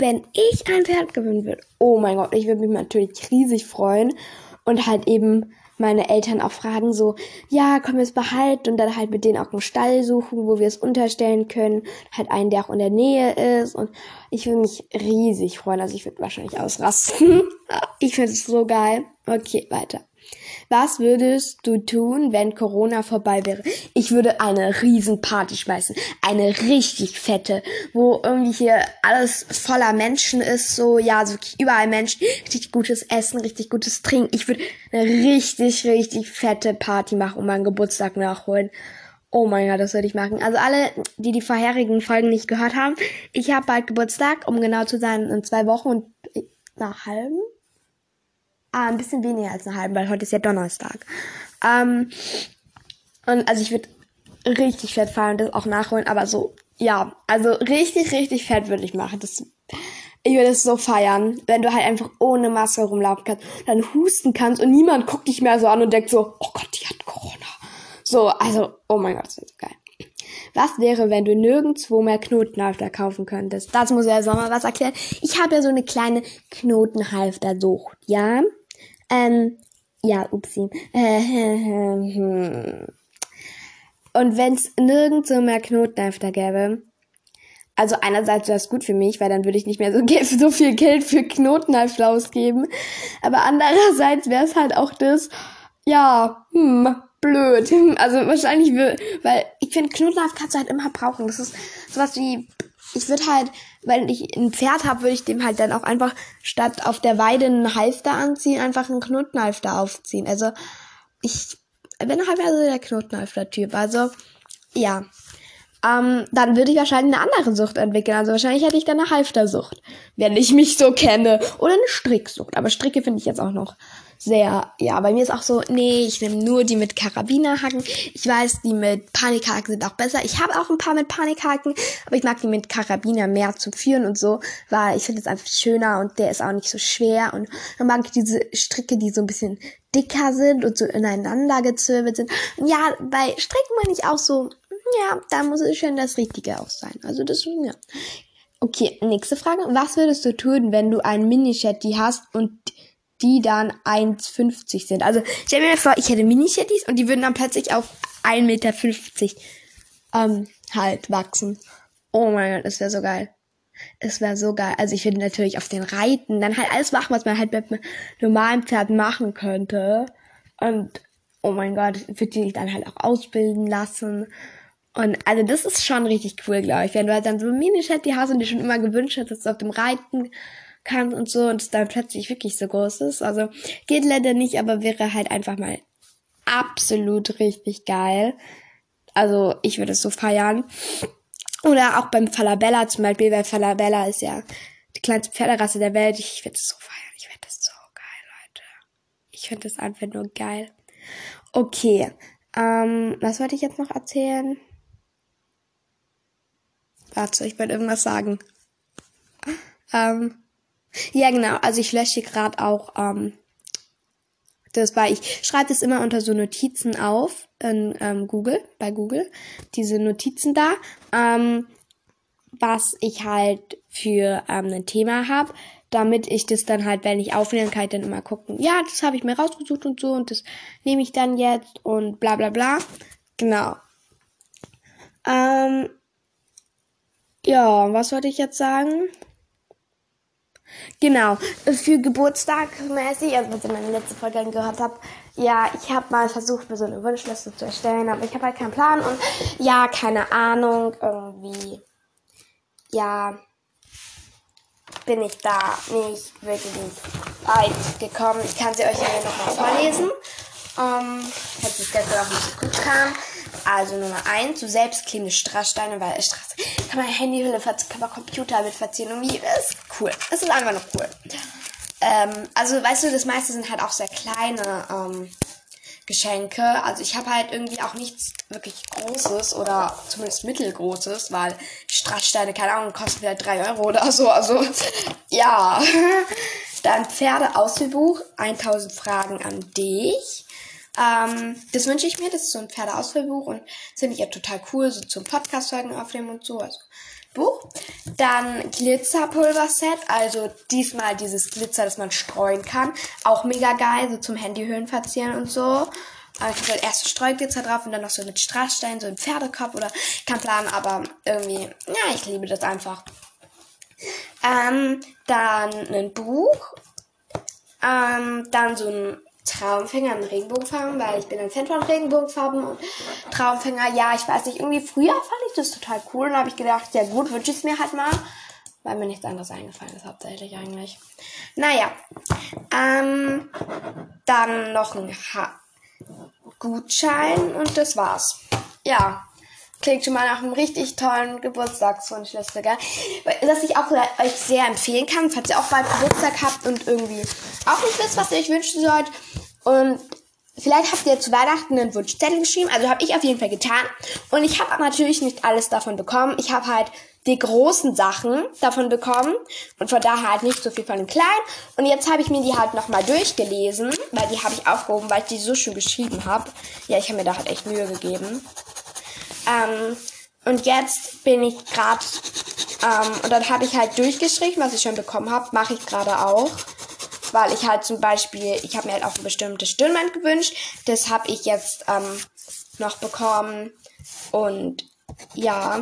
Wenn 0.00 0.22
ich 0.32 0.64
ein 0.66 0.84
Pferd 0.84 1.14
gewinnen 1.14 1.44
würde, 1.44 1.62
oh 1.78 1.98
mein 1.98 2.16
Gott, 2.16 2.34
ich 2.34 2.46
würde 2.46 2.60
mich 2.60 2.70
natürlich 2.70 3.30
riesig 3.30 3.66
freuen 3.66 4.12
und 4.64 4.86
halt 4.86 5.06
eben 5.06 5.52
meine 5.76 6.08
Eltern 6.08 6.40
auch 6.40 6.52
fragen 6.52 6.92
so, 6.92 7.16
ja, 7.48 7.80
können 7.80 7.98
wir 7.98 8.04
es 8.04 8.12
behalten 8.12 8.70
und 8.70 8.76
dann 8.76 8.96
halt 8.96 9.10
mit 9.10 9.24
denen 9.24 9.38
auch 9.38 9.52
einen 9.52 9.60
Stall 9.60 10.04
suchen, 10.04 10.46
wo 10.46 10.58
wir 10.58 10.66
es 10.66 10.76
unterstellen 10.76 11.48
können. 11.48 11.82
Halt 12.12 12.30
einen, 12.30 12.50
der 12.50 12.64
auch 12.64 12.70
in 12.70 12.78
der 12.78 12.90
Nähe 12.90 13.32
ist 13.32 13.74
und 13.74 13.90
ich 14.30 14.46
würde 14.46 14.60
mich 14.60 14.84
riesig 14.94 15.58
freuen. 15.58 15.80
Also 15.80 15.96
ich 15.96 16.04
würde 16.04 16.20
wahrscheinlich 16.20 16.58
ausrasten. 16.58 17.42
ich 17.98 18.14
finde 18.14 18.30
es 18.30 18.44
so 18.44 18.66
geil. 18.66 19.04
Okay, 19.26 19.66
weiter. 19.70 20.00
Was 20.68 20.98
würdest 20.98 21.60
du 21.64 21.78
tun, 21.78 22.32
wenn 22.32 22.54
Corona 22.54 23.02
vorbei 23.02 23.44
wäre? 23.44 23.62
Ich 23.92 24.10
würde 24.10 24.40
eine 24.40 24.82
Riesenparty 24.82 25.56
schmeißen. 25.56 25.94
Eine 26.22 26.58
richtig 26.62 27.20
fette, 27.20 27.62
wo 27.92 28.20
irgendwie 28.24 28.52
hier 28.52 28.80
alles 29.02 29.46
voller 29.50 29.92
Menschen 29.92 30.40
ist. 30.40 30.74
So, 30.74 30.98
ja, 30.98 31.26
so 31.26 31.36
überall 31.58 31.88
Menschen. 31.88 32.22
Richtig 32.44 32.72
gutes 32.72 33.02
Essen, 33.02 33.40
richtig 33.40 33.70
gutes 33.70 34.02
Trinken. 34.02 34.28
Ich 34.32 34.48
würde 34.48 34.62
eine 34.92 35.04
richtig, 35.04 35.84
richtig 35.86 36.30
fette 36.30 36.74
Party 36.74 37.16
machen 37.16 37.38
und 37.38 37.46
meinen 37.46 37.64
Geburtstag 37.64 38.16
nachholen. 38.16 38.70
Oh 39.30 39.46
mein 39.48 39.68
Gott, 39.68 39.80
das 39.80 39.94
würde 39.94 40.06
ich 40.06 40.14
machen. 40.14 40.42
Also 40.42 40.58
alle, 40.58 40.90
die 41.16 41.32
die 41.32 41.40
vorherigen 41.40 42.00
Folgen 42.00 42.28
nicht 42.28 42.46
gehört 42.46 42.76
haben, 42.76 42.94
ich 43.32 43.50
habe 43.50 43.66
bald 43.66 43.88
Geburtstag, 43.88 44.46
um 44.46 44.60
genau 44.60 44.84
zu 44.84 44.98
sein, 44.98 45.28
in 45.28 45.42
zwei 45.42 45.66
Wochen 45.66 45.88
und 45.88 46.06
nach 46.76 47.06
halben 47.06 47.40
Ah, 48.74 48.88
ein 48.88 48.96
bisschen 48.96 49.22
weniger 49.22 49.52
als 49.52 49.68
eine 49.68 49.76
halbe, 49.76 49.94
weil 49.94 50.08
heute 50.08 50.24
ist 50.24 50.32
ja 50.32 50.40
Donnerstag. 50.40 51.06
Ähm, 51.64 52.10
und 53.24 53.48
also 53.48 53.62
ich 53.62 53.70
würde 53.70 53.88
richtig 54.44 54.94
fett 54.94 55.10
feiern 55.10 55.32
und 55.32 55.40
das 55.42 55.52
auch 55.52 55.64
nachholen, 55.64 56.08
aber 56.08 56.26
so, 56.26 56.56
ja, 56.76 57.14
also 57.28 57.52
richtig, 57.52 58.10
richtig 58.10 58.46
fett 58.46 58.66
würde 58.68 58.82
ich 58.82 58.92
machen. 58.92 59.20
Das, 59.20 59.44
ich 60.24 60.34
würde 60.34 60.48
es 60.48 60.64
so 60.64 60.76
feiern, 60.76 61.40
wenn 61.46 61.62
du 61.62 61.72
halt 61.72 61.84
einfach 61.84 62.10
ohne 62.18 62.50
Maske 62.50 62.82
rumlaufen 62.82 63.22
kannst, 63.22 63.44
dann 63.66 63.94
husten 63.94 64.32
kannst 64.32 64.60
und 64.60 64.72
niemand 64.72 65.06
guckt 65.06 65.28
dich 65.28 65.40
mehr 65.40 65.60
so 65.60 65.68
an 65.68 65.80
und 65.80 65.92
denkt 65.92 66.10
so, 66.10 66.34
oh 66.40 66.50
Gott, 66.52 66.68
die 66.74 66.84
hat 66.84 67.06
Corona. 67.06 67.46
So, 68.02 68.26
also, 68.26 68.72
oh 68.88 68.98
mein 68.98 69.14
Gott, 69.14 69.26
das 69.26 69.38
ist 69.38 69.50
so 69.50 69.54
geil. 69.56 69.76
Was 70.54 70.80
wäre, 70.80 71.10
wenn 71.10 71.24
du 71.24 71.36
nirgendwo 71.36 72.02
mehr 72.02 72.18
Knotenhalfter 72.18 72.90
kaufen 72.90 73.24
könntest? 73.24 73.72
Das 73.72 73.90
muss 73.92 74.06
ja 74.06 74.20
Sommer 74.20 74.50
was 74.50 74.64
erklären. 74.64 74.94
Ich 75.20 75.40
habe 75.40 75.54
ja 75.54 75.62
so 75.62 75.68
eine 75.68 75.84
kleine 75.84 76.22
Knotenhalfter-Sucht, 76.50 77.98
ja? 78.06 78.42
Ähm, 79.14 79.58
ja, 80.02 80.28
upsi. 80.30 80.60
Und 84.16 84.36
wenn 84.36 84.54
es 84.54 84.72
nirgendwo 84.78 85.40
mehr 85.40 85.60
Knotenhefter 85.60 86.30
gäbe, 86.30 86.82
also 87.76 87.96
einerseits 88.00 88.46
wäre 88.48 88.56
es 88.56 88.68
gut 88.68 88.84
für 88.84 88.94
mich, 88.94 89.20
weil 89.20 89.28
dann 89.28 89.44
würde 89.44 89.58
ich 89.58 89.66
nicht 89.66 89.80
mehr 89.80 89.92
so, 89.92 90.00
so 90.38 90.50
viel 90.50 90.74
Geld 90.74 91.02
für 91.04 91.24
Knotenhefter 91.24 92.08
ausgeben. 92.08 92.66
Aber 93.22 93.42
andererseits 93.42 94.28
wäre 94.28 94.44
es 94.44 94.54
halt 94.54 94.76
auch 94.76 94.94
das, 94.94 95.28
ja, 95.84 96.46
hm, 96.52 96.94
blöd. 97.20 97.72
Also 97.96 98.26
wahrscheinlich, 98.26 98.72
weil 99.22 99.44
ich 99.60 99.72
finde, 99.72 99.88
Knotenhaft 99.88 100.36
kannst 100.36 100.54
du 100.54 100.58
halt 100.58 100.68
immer 100.68 100.90
brauchen. 100.90 101.26
Das 101.26 101.38
ist 101.38 101.54
sowas 101.90 102.16
wie 102.16 102.48
ich 102.94 103.08
würde 103.08 103.26
halt, 103.26 103.50
wenn 103.82 104.08
ich 104.08 104.36
ein 104.36 104.52
Pferd 104.52 104.84
habe, 104.84 105.02
würde 105.02 105.14
ich 105.14 105.24
dem 105.24 105.44
halt 105.44 105.58
dann 105.58 105.72
auch 105.72 105.82
einfach 105.82 106.14
statt 106.42 106.86
auf 106.86 107.00
der 107.00 107.18
Weide 107.18 107.46
einen 107.46 107.74
Halfter 107.74 108.12
anziehen, 108.12 108.60
einfach 108.60 108.88
einen 108.88 109.00
Knotenhalfter 109.00 109.80
aufziehen. 109.80 110.26
Also 110.26 110.52
ich 111.22 111.58
bin 111.98 112.26
halt 112.26 112.40
also 112.40 112.62
der 112.64 112.78
Knotenhalfter-Typ. 112.78 113.74
Also 113.74 114.10
ja. 114.74 115.04
Ähm, 115.84 116.24
dann 116.32 116.56
würde 116.56 116.70
ich 116.70 116.78
wahrscheinlich 116.78 117.14
eine 117.14 117.30
andere 117.30 117.54
Sucht 117.54 117.76
entwickeln. 117.76 118.16
Also 118.16 118.32
wahrscheinlich 118.32 118.64
hätte 118.64 118.76
ich 118.76 118.86
dann 118.86 119.00
eine 119.00 119.10
Halftersucht, 119.10 119.82
wenn 120.16 120.36
ich 120.36 120.52
mich 120.52 120.78
so 120.78 120.92
kenne. 120.92 121.40
Oder 121.58 121.74
eine 121.74 121.82
Stricksucht. 121.88 122.56
Aber 122.56 122.70
Stricke 122.70 123.02
finde 123.02 123.18
ich 123.18 123.26
jetzt 123.26 123.40
auch 123.40 123.50
noch 123.50 123.76
sehr, 124.18 124.72
ja, 124.78 125.00
bei 125.00 125.12
mir 125.12 125.22
ist 125.22 125.32
auch 125.32 125.42
so, 125.42 125.62
nee, 125.68 126.04
ich 126.06 126.20
nehme 126.20 126.36
nur 126.36 126.64
die 126.64 126.76
mit 126.76 126.96
Karabinerhaken. 126.96 127.82
Ich 128.14 128.26
weiß, 128.26 128.62
die 128.62 128.74
mit 128.74 129.12
Panikhaken 129.12 129.72
sind 129.72 129.84
auch 129.84 129.96
besser. 129.96 130.24
Ich 130.24 130.40
habe 130.40 130.58
auch 130.58 130.70
ein 130.70 130.78
paar 130.78 130.94
mit 130.94 131.08
Panikhaken, 131.08 131.74
aber 132.06 132.16
ich 132.16 132.22
mag 132.22 132.40
die 132.40 132.46
mit 132.46 132.68
Karabiner 132.68 133.26
mehr 133.26 133.54
zu 133.56 133.70
führen 133.70 134.06
und 134.06 134.18
so, 134.18 134.40
weil 134.70 134.96
ich 134.96 135.04
finde 135.04 135.20
es 135.20 135.26
einfach 135.26 135.46
schöner 135.46 136.00
und 136.00 136.18
der 136.18 136.30
ist 136.30 136.42
auch 136.42 136.52
nicht 136.52 136.68
so 136.68 136.78
schwer 136.78 137.34
und 137.34 137.48
dann 137.78 137.86
mag 137.86 138.00
ich 138.04 138.10
diese 138.12 138.40
Stricke, 138.52 138.96
die 138.96 139.10
so 139.10 139.20
ein 139.20 139.26
bisschen 139.26 139.58
dicker 139.94 140.32
sind 140.32 140.64
und 140.64 140.76
so 140.76 140.84
ineinander 140.86 141.62
gezwirbelt 141.62 142.16
sind. 142.16 142.30
Und 142.56 142.68
ja, 142.68 142.94
bei 143.00 143.34
Stricken 143.38 143.76
meine 143.82 143.92
ich 143.96 144.04
auch 144.04 144.18
so, 144.18 144.50
ja, 145.00 145.20
da 145.30 145.42
muss 145.42 145.60
es 145.60 145.76
schon 145.76 145.96
das 145.96 146.16
Richtige 146.16 146.60
auch 146.60 146.70
sein. 146.70 146.98
Also 147.02 147.24
das, 147.24 147.44
ja. 147.44 147.72
Okay, 148.60 148.98
nächste 149.02 149.36
Frage. 149.36 149.62
Was 149.70 149.96
würdest 149.96 150.24
du 150.24 150.36
tun, 150.36 150.72
wenn 150.72 150.90
du 150.90 151.04
ein 151.04 151.28
Mini-Shetty 151.28 151.96
hast 151.98 152.22
und 152.34 152.58
die 153.22 153.40
dann 153.42 153.72
1,50 153.84 154.86
sind. 154.86 155.02
Also 155.02 155.22
stell 155.46 155.60
mir 155.60 155.76
vor, 155.76 155.94
ich 155.96 156.08
hätte 156.08 156.24
Mini-Shetties 156.24 156.88
und 156.88 156.96
die 156.96 157.08
würden 157.08 157.22
dann 157.22 157.34
plötzlich 157.34 157.72
auf 157.72 157.88
1,50 158.22 158.42
Meter 158.42 158.74
ähm, 160.14 160.48
halt 160.74 161.10
wachsen. 161.10 161.58
Oh 162.12 162.30
mein 162.30 162.56
Gott, 162.56 162.64
das 162.66 162.80
wäre 162.80 162.90
so 162.90 163.02
geil. 163.02 163.30
Es 163.98 164.20
wäre 164.20 164.36
so 164.36 164.54
geil. 164.54 164.74
Also 164.78 164.94
ich 164.94 165.04
würde 165.04 165.18
natürlich 165.18 165.58
auf 165.58 165.68
den 165.68 165.82
Reiten 165.82 166.40
dann 166.40 166.56
halt 166.56 166.72
alles 166.72 166.92
machen, 166.92 167.14
was 167.14 167.24
man 167.24 167.38
halt 167.38 167.52
mit 167.52 167.70
einem 167.70 167.80
normalen 168.20 168.62
Pferd 168.62 168.90
machen 168.90 169.34
könnte. 169.34 170.06
Und 170.60 171.02
oh 171.42 171.52
mein 171.52 171.74
Gott, 171.74 172.06
würde 172.08 172.26
die 172.26 172.52
dann 172.52 172.72
halt 172.72 172.86
auch 172.86 172.96
ausbilden 172.96 173.66
lassen. 173.66 174.28
Und 174.96 175.18
also 175.26 175.42
das 175.42 175.64
ist 175.64 175.84
schon 175.84 176.06
richtig 176.06 176.36
cool, 176.46 176.62
glaube 176.62 176.86
ich. 176.86 176.94
Wenn 176.94 177.06
du 177.06 177.12
halt 177.12 177.26
dann 177.26 177.40
so 177.40 177.46
Mini-Shetty 177.46 178.12
hast 178.12 178.30
und 178.30 178.38
dir 178.38 178.46
schon 178.46 178.60
immer 178.60 178.78
gewünscht 178.78 179.16
hättest, 179.16 179.46
auf 179.48 179.58
dem 179.58 179.70
Reiten 179.70 180.30
kann 180.84 181.14
und 181.14 181.28
so 181.28 181.48
und 181.48 181.62
es 181.62 181.70
dann 181.70 181.88
plötzlich 181.88 182.28
wirklich 182.28 182.56
so 182.56 182.68
groß 182.68 183.00
ist. 183.02 183.22
Also 183.22 183.48
geht 183.86 184.04
leider 184.04 184.34
nicht, 184.34 184.58
aber 184.58 184.82
wäre 184.82 185.14
halt 185.14 185.30
einfach 185.30 185.58
mal 185.58 185.78
absolut 186.44 187.40
richtig 187.40 187.84
geil. 187.84 188.34
Also 189.14 189.56
ich 189.62 189.78
würde 189.78 189.92
es 189.92 190.02
so 190.02 190.10
feiern. 190.10 190.64
Oder 191.62 191.98
auch 191.98 192.10
beim 192.10 192.28
Falabella 192.28 192.88
zum 192.88 193.04
Beispiel, 193.04 193.32
weil 193.32 193.44
Falabella 193.44 194.06
ist 194.06 194.20
ja 194.20 194.42
die 194.96 195.00
kleinste 195.00 195.32
Pferderasse 195.32 195.78
der 195.78 195.94
Welt. 195.94 196.18
Ich 196.18 196.44
würde 196.44 196.56
es 196.56 196.68
so 196.68 196.76
feiern. 196.78 197.14
Ich 197.16 197.26
finde 197.26 197.40
das 197.40 197.64
so 197.64 197.72
geil, 197.94 198.04
Leute. 198.36 198.62
Ich 199.30 199.48
finde 199.48 199.68
das 199.68 199.78
einfach 199.78 200.06
nur 200.08 200.28
geil. 200.34 200.70
Okay. 201.52 202.12
Ähm, 202.56 203.16
was 203.20 203.40
wollte 203.40 203.54
ich 203.54 203.62
jetzt 203.62 203.78
noch 203.78 203.90
erzählen? 203.90 204.58
Warte, 207.14 207.46
ich 207.46 207.58
wollte 207.58 207.72
irgendwas 207.72 208.02
sagen. 208.02 208.38
Ähm, 209.92 210.43
ja, 211.12 211.30
genau. 211.30 211.56
Also 211.62 211.80
ich 211.80 211.92
lösche 211.92 212.22
gerade 212.22 212.58
auch 212.58 212.94
ähm, 212.96 213.32
das 214.72 214.92
bei. 214.92 215.10
Ich 215.10 215.40
schreibe 215.42 215.68
das 215.68 215.82
immer 215.82 216.00
unter 216.00 216.20
so 216.20 216.32
Notizen 216.32 216.96
auf 216.96 217.48
in 217.60 217.94
ähm, 218.00 218.26
Google, 218.26 218.60
bei 218.78 218.90
Google. 218.90 219.30
Diese 219.74 219.98
Notizen 219.98 220.54
da, 220.54 220.74
ähm, 221.12 221.66
was 222.52 222.96
ich 223.00 223.24
halt 223.24 223.78
für 223.88 224.42
ähm, 224.48 224.72
ein 224.72 224.86
Thema 224.86 225.28
habe, 225.28 225.52
damit 225.90 226.26
ich 226.26 226.46
das 226.46 226.64
dann 226.64 226.84
halt, 226.84 227.04
wenn 227.04 227.20
ich 227.20 227.34
aufnehmen 227.34 227.70
kann, 227.70 227.88
dann 227.88 228.02
immer 228.02 228.22
gucken, 228.22 228.60
ja, 228.60 228.80
das 228.82 229.02
habe 229.02 229.16
ich 229.16 229.24
mir 229.24 229.38
rausgesucht 229.38 229.86
und 229.86 230.00
so 230.00 230.12
und 230.12 230.30
das 230.30 230.42
nehme 230.82 231.02
ich 231.02 231.12
dann 231.12 231.38
jetzt 231.38 231.84
und 231.84 232.18
bla 232.20 232.36
bla 232.36 232.50
bla. 232.50 232.78
Genau. 233.36 233.76
Ähm, 235.26 235.88
ja, 237.46 237.92
was 237.92 238.12
wollte 238.12 238.28
ich 238.28 238.38
jetzt 238.38 238.58
sagen? 238.58 239.08
Genau, 241.00 241.36
für 241.64 241.98
Geburtstag 241.98 242.68
mäßig, 242.88 243.36
also 243.36 243.52
was 243.52 243.64
ich 243.64 243.70
meine 243.70 243.90
letzte 243.90 244.14
Folge 244.14 244.44
gehört 244.50 244.80
habe, 244.80 244.98
ja, 245.34 245.70
ich 245.74 245.90
habe 245.90 246.06
mal 246.10 246.28
versucht, 246.28 246.70
mir 246.70 246.76
so 246.76 246.84
eine 246.84 247.02
Wunschliste 247.02 247.54
zu 247.54 247.66
erstellen, 247.66 248.08
aber 248.08 248.24
ich 248.24 248.34
habe 248.34 248.46
halt 248.46 248.56
keinen 248.56 248.70
Plan 248.70 249.00
und 249.00 249.18
ja, 249.58 249.88
keine 249.88 250.30
Ahnung, 250.32 250.94
irgendwie, 251.00 251.80
ja, 252.90 253.38
bin 255.06 255.22
ich 255.22 255.36
da 255.38 255.58
nicht 255.90 256.42
wirklich 256.42 256.72
weit 257.44 258.00
gekommen. 258.00 258.40
Ich 258.44 258.56
kann 258.56 258.72
sie 258.74 258.84
euch 258.84 258.96
hier 258.96 259.24
nochmal 259.24 259.74
vorlesen. 259.76 260.10
Ähm, 260.78 261.24
hätte 261.60 261.82
ich 261.82 261.92
gestern 261.92 262.20
auch 262.20 262.30
nicht 262.30 262.42
so 262.42 262.60
gut 262.60 262.72
kam. 262.72 263.12
Also 263.64 263.96
Nummer 263.96 264.22
eins, 264.26 264.60
so 264.60 264.68
selbstklebende 264.68 265.32
Strasssteine, 265.32 266.00
weil 266.00 266.20
Straße 266.20 266.56
kann 266.90 267.00
man 267.00 267.08
Handyhülle 267.08 267.60
verzieren, 267.60 267.90
kann 267.90 268.00
man 268.00 268.10
Computer 268.10 268.62
mit 268.62 268.74
verzieren. 268.74 269.10
Irgendwie 269.10 269.36
ist 269.36 269.76
cool. 270.00 270.10
Es 270.30 270.42
ist 270.42 270.50
einfach 270.50 270.72
nur 270.72 270.82
cool. 270.94 271.08
Ähm, 272.00 272.48
also 272.54 272.82
weißt 272.82 273.04
du, 273.04 273.10
das 273.10 273.24
meiste 273.24 273.52
sind 273.52 273.70
halt 273.70 273.82
auch 273.82 273.92
sehr 273.92 274.08
kleine 274.08 274.86
ähm, 274.90 275.30
Geschenke. 276.06 276.62
Also 276.82 277.02
ich 277.02 277.16
habe 277.16 277.34
halt 277.34 277.52
irgendwie 277.52 277.80
auch 277.80 277.94
nichts 277.94 278.32
wirklich 278.48 278.74
Großes 278.90 279.54
oder 279.54 279.98
zumindest 280.08 280.44
Mittelgroßes, 280.44 281.32
weil 281.32 281.56
Strasssteine, 281.86 282.52
keine 282.52 282.74
Ahnung, 282.74 282.92
kosten 282.92 283.20
vielleicht 283.20 283.44
drei 283.44 283.66
Euro 283.68 283.84
oder 283.84 284.12
so. 284.12 284.28
Also 284.28 284.62
ja. 285.30 285.82
Dann 286.82 287.06
Pferdeausführbuch, 287.06 288.20
1000 288.36 288.92
Fragen 288.92 289.42
an 289.42 289.60
dich. 289.72 290.44
Ähm, 290.96 291.60
das 291.72 291.86
wünsche 291.86 292.06
ich 292.06 292.18
mir, 292.18 292.30
das 292.30 292.42
ist 292.42 292.52
so 292.52 292.58
ein 292.60 292.70
Pferdeausfüllbuch 292.70 293.46
und 293.46 293.62
finde 293.96 294.14
ich 294.14 294.20
ja 294.20 294.26
total 294.26 294.60
cool, 294.72 294.90
so 294.90 295.00
zum 295.00 295.24
Podcast-Folgen 295.24 295.94
aufnehmen 295.94 296.30
und 296.30 296.44
so. 296.44 296.58
Also 296.58 296.78
Buch. 297.34 297.68
Dann 298.16 298.70
Glitzerpulverset, 298.70 299.98
also 300.08 300.50
diesmal 300.70 301.16
dieses 301.16 301.50
Glitzer, 301.50 301.84
das 301.84 301.98
man 301.98 302.10
streuen 302.10 302.62
kann. 302.62 302.94
Auch 303.24 303.44
mega 303.44 303.74
geil, 303.74 304.08
so 304.10 304.16
zum 304.18 304.36
Handyhöhlen 304.36 304.86
verzieren 304.86 305.34
und 305.34 305.50
so. 305.50 305.60
Aber 306.40 306.50
ich 306.50 306.62
habe 306.62 306.72
halt 306.72 306.82
erst 306.82 307.08
Streuglitzer 307.08 307.62
drauf 307.62 307.86
und 307.86 307.92
dann 307.92 308.00
noch 308.00 308.10
so 308.10 308.24
mit 308.24 308.40
Strassstein, 308.40 309.00
so 309.00 309.06
ein 309.06 309.16
Pferdekopf 309.16 309.74
oder 309.74 309.90
kein 310.26 310.40
Plan, 310.40 310.66
aber 310.68 311.04
irgendwie, 311.24 311.70
ja, 311.86 312.14
ich 312.14 312.26
liebe 312.26 312.46
das 312.46 312.62
einfach. 312.62 313.04
Ähm, 314.42 315.00
dann 315.26 315.72
ein 315.88 316.12
Buch. 316.12 316.74
Ähm, 317.82 318.48
dann 318.50 318.76
so 318.76 318.88
ein 318.88 319.20
Traumfänger 319.44 320.16
in 320.16 320.24
Regenbogenfarben, 320.24 320.98
weil 320.98 321.18
ich 321.20 321.26
bin 321.26 321.38
ein 321.38 321.50
Fan 321.50 321.66
von 321.66 321.82
Regenbogenfarben 321.82 322.64
und 322.64 322.78
Traumfänger, 323.30 323.94
ja, 323.94 324.14
ich 324.14 324.26
weiß 324.26 324.46
nicht, 324.46 324.58
irgendwie 324.58 324.80
früher 324.80 325.12
fand 325.12 325.40
ich 325.48 325.54
das 325.56 325.70
total 325.70 326.02
cool 326.12 326.28
und 326.28 326.36
habe 326.36 326.48
ich 326.48 326.56
gedacht, 326.56 326.94
ja 326.94 327.04
gut, 327.04 327.30
wünsche 327.30 327.50
ich 327.50 327.58
es 327.58 327.64
mir 327.64 327.78
halt 327.78 327.92
mal, 327.92 328.10
weil 328.82 328.96
mir 328.96 329.06
nichts 329.06 329.24
anderes 329.24 329.50
eingefallen 329.50 329.94
ist 329.94 330.06
hauptsächlich 330.06 330.56
eigentlich. 330.56 330.98
Naja, 331.56 331.92
ähm, 332.72 333.50
dann 334.24 334.72
noch 334.72 334.94
ein 334.96 335.14
ha 335.34 335.60
Gutschein 336.58 337.54
und 337.54 337.76
das 337.76 337.96
war's. 337.96 338.40
Ja, 338.86 339.26
klingt 339.84 340.02
schon 340.02 340.14
mal 340.14 340.26
nach 340.26 340.42
einem 340.42 340.54
richtig 340.54 340.96
tollen 340.96 341.42
Geburtstagswunschliste, 341.42 342.62
gell? 342.62 342.76
Das 343.42 343.62
ich 343.62 343.76
auch 343.76 343.90
euch 343.90 344.32
sehr 344.32 344.66
empfehlen 344.66 345.06
kann, 345.06 345.30
falls 345.30 345.50
ihr 345.50 345.58
auch 345.58 345.64
bald 345.64 345.86
Geburtstag 346.00 346.40
habt 346.40 346.66
und 346.66 346.88
irgendwie 346.88 347.22
auch 347.66 347.84
nicht 347.84 347.98
wisst, 347.98 348.16
was 348.16 348.32
ihr 348.32 348.38
euch 348.38 348.48
wünschen 348.48 348.80
sollt. 348.80 349.06
Und 349.62 350.00
vielleicht 350.56 350.90
habt 350.90 351.06
ihr 351.06 351.20
zu 351.20 351.30
Weihnachten 351.30 351.78
einen 351.78 351.94
Wunschzettel 351.94 352.40
geschrieben, 352.40 352.70
also 352.74 352.88
habe 352.88 353.04
ich 353.04 353.14
auf 353.14 353.22
jeden 353.22 353.38
Fall 353.38 353.50
getan. 353.50 353.84
Und 354.30 354.42
ich 354.42 354.58
habe 354.58 354.82
natürlich 354.82 355.20
nicht 355.20 355.44
alles 355.44 355.68
davon 355.68 355.96
bekommen. 355.96 356.36
Ich 356.38 356.50
habe 356.50 356.66
halt 356.66 356.90
die 357.26 357.38
großen 357.38 357.94
Sachen 357.94 358.42
davon 358.62 358.88
bekommen 358.88 359.34
und 359.78 359.90
von 359.90 360.00
daher 360.00 360.30
halt 360.30 360.42
nicht 360.44 360.62
so 360.62 360.70
viel 360.70 360.84
von 360.84 360.96
den 360.96 361.06
kleinen. 361.06 361.28
Und 361.76 361.84
jetzt 361.84 362.10
habe 362.10 362.22
ich 362.22 362.30
mir 362.30 362.42
die 362.42 362.56
halt 362.56 362.72
nochmal 362.72 363.04
durchgelesen, 363.04 363.94
weil 364.12 364.28
die 364.28 364.42
habe 364.42 364.54
ich 364.54 364.66
aufgehoben, 364.66 365.10
weil 365.10 365.20
ich 365.20 365.26
die 365.26 365.38
so 365.38 365.54
schön 365.54 365.74
geschrieben 365.74 366.24
habe. 366.24 366.50
Ja, 366.88 366.96
ich 366.96 367.08
habe 367.08 367.18
mir 367.18 367.24
da 367.24 367.36
halt 367.36 367.50
echt 367.50 367.66
Mühe 367.66 367.86
gegeben. 367.86 368.42
Ähm, 369.46 369.96
und 370.44 370.66
jetzt 370.66 371.24
bin 371.24 371.42
ich 371.42 371.64
gerade, 371.66 372.04
ähm, 372.82 373.12
und 373.22 373.30
dann 373.30 373.48
habe 373.48 373.64
ich 373.64 373.76
halt 373.76 373.96
durchgeschrieben, 373.98 374.62
was 374.62 374.74
ich 374.74 374.82
schon 374.82 374.94
bekommen 374.94 375.30
habe, 375.30 375.48
mache 375.52 375.74
ich 375.74 375.86
gerade 375.86 376.18
auch. 376.18 376.50
Weil 377.32 377.52
ich 377.52 377.66
halt 377.66 377.84
zum 377.84 378.00
Beispiel, 378.00 378.60
ich 378.62 378.76
habe 378.76 378.86
mir 378.86 378.94
halt 378.94 379.04
auch 379.04 379.16
ein 379.16 379.24
bestimmtes 379.24 379.70
Stirnband 379.70 380.12
gewünscht. 380.12 380.54
Das 380.84 381.08
habe 381.08 381.28
ich 381.28 381.44
jetzt 381.44 381.84
ähm, 381.88 382.20
noch 382.78 382.98
bekommen. 382.98 383.72
Und 384.30 384.84
ja, 385.34 385.80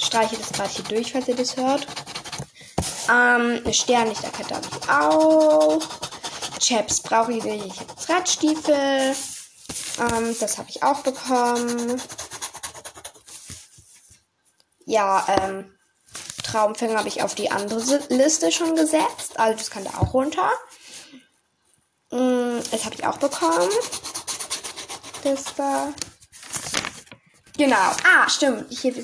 streiche 0.00 0.36
das 0.36 0.52
gerade 0.52 0.70
hier 0.70 0.84
durch, 0.86 1.12
falls 1.12 1.28
ihr 1.28 1.36
das 1.36 1.56
hört. 1.56 1.86
Ähm, 3.08 3.62
eine 3.64 3.74
Sternlichterkette 3.74 4.54
habe 4.54 4.66
ich 4.66 4.88
auch. 4.90 5.80
Chaps 6.58 7.00
brauche 7.00 7.32
ich 7.32 7.44
jetzt 7.44 8.08
Radstiefel. 8.08 9.14
Ähm, 10.00 10.36
das 10.40 10.58
habe 10.58 10.68
ich 10.68 10.82
auch 10.82 11.00
bekommen. 11.00 12.00
Ja, 14.88 15.22
ähm, 15.28 15.70
Traumfänger 16.42 16.98
habe 16.98 17.08
ich 17.08 17.22
auf 17.22 17.34
die 17.34 17.50
andere 17.50 17.78
Liste 18.08 18.50
schon 18.50 18.74
gesetzt. 18.74 19.38
Also 19.38 19.58
das 19.58 19.70
kann 19.70 19.84
da 19.84 19.90
auch 19.98 20.14
runter. 20.14 20.50
Mm, 22.10 22.60
das 22.70 22.86
habe 22.86 22.94
ich 22.94 23.06
auch 23.06 23.18
bekommen. 23.18 23.68
Das 25.24 25.58
war 25.58 25.92
Genau. 27.58 27.76
Ah, 27.76 28.28
stimmt. 28.28 28.66
Hier 28.70 28.94